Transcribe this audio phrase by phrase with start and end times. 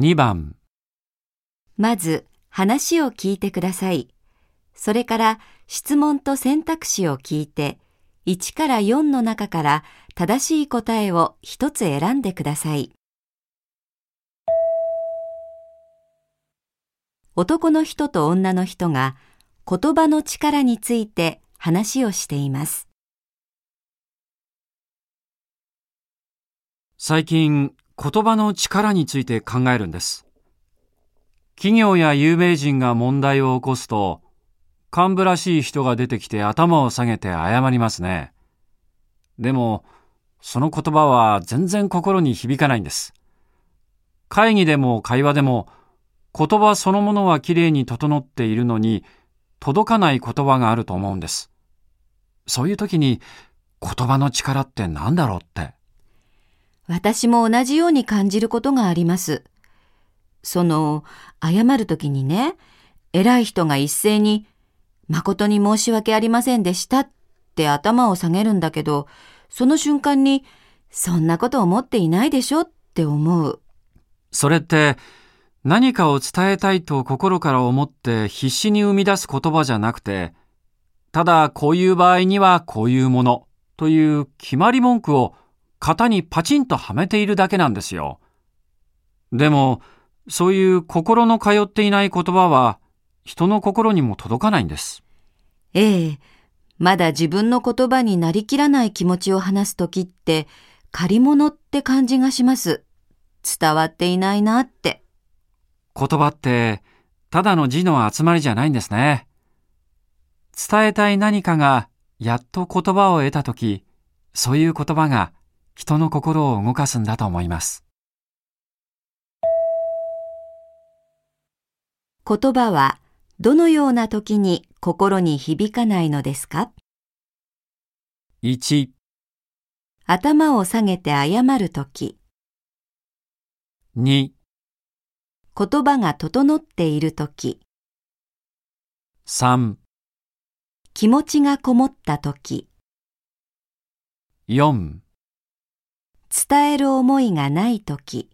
[0.00, 0.54] 2番、
[1.76, 4.06] まず話を聞いてください。
[4.72, 7.80] それから質問と選択肢を聞いて、
[8.24, 9.84] 1から4の中から
[10.14, 12.92] 正しい答えを一つ選んでください。
[17.34, 19.16] 男の人と女の人が
[19.68, 22.86] 言葉の力について話をしています。
[26.98, 30.24] 最近言葉の力について考えるんです。
[31.56, 34.20] 企業や有名人が問題を起こすと、
[34.96, 38.32] 幹部らしい人が出てきて頭を下げて謝りますね。
[39.40, 39.84] でも、
[40.40, 43.14] その言葉は全然心に響かないんです。
[44.28, 45.68] 会議でも会話でも、
[46.32, 49.04] 言葉そのものはきれいに整っているのに、
[49.58, 51.50] 届かない言葉があると思うんです。
[52.46, 53.20] そういう時に、
[53.82, 55.77] 言葉の力って何だろうって。
[56.88, 59.44] 私も同じように感じることがあります。
[60.42, 61.04] その、
[61.42, 62.56] 謝るときにね、
[63.12, 64.46] 偉い人が一斉に、
[65.08, 67.10] 誠に申し訳ありませんでしたっ
[67.54, 69.06] て頭を下げるんだけど、
[69.50, 70.44] その瞬間に、
[70.90, 73.60] そんなこと思っていないでしょって思う。
[74.30, 74.96] それって
[75.64, 80.32] 何かを伝えたいと心から思って必死に生み出す言葉じゃなくて、
[81.12, 85.34] ただこういう場合にはこういうものという決まり文句を
[85.80, 88.20] 型にパチンとはめているだけなんですよ。
[89.32, 89.80] でも、
[90.28, 92.78] そういう心の通っていない言葉は
[93.24, 95.02] 人の心にも届かないんです。
[95.74, 96.18] ええ、
[96.78, 100.46] まだ自分の言葉になりきらない気持ちを話すときって、
[100.90, 102.84] 借り物って感じがします。
[103.58, 105.02] 伝わっていないなって。
[105.94, 106.82] 言葉って
[107.30, 109.26] ただの字の集まりじゃないんですね。
[110.70, 111.88] 伝えたい何かが
[112.18, 113.84] やっと言葉を得たとき、
[114.32, 115.32] そういう言葉が
[115.78, 117.84] 人の心を動かすんだと思います。
[122.26, 122.98] 言葉は
[123.38, 126.72] どのような時に心に響かないのですか
[128.42, 128.88] ？1、
[130.04, 132.18] 頭を下げて謝るとき、
[133.96, 134.30] 2、
[135.56, 137.60] 言葉が整っているとき、
[139.28, 139.76] 3、
[140.92, 142.68] 気持ちがこもったとき、
[144.48, 144.96] 4
[146.28, 148.28] 伝える思いがないとき、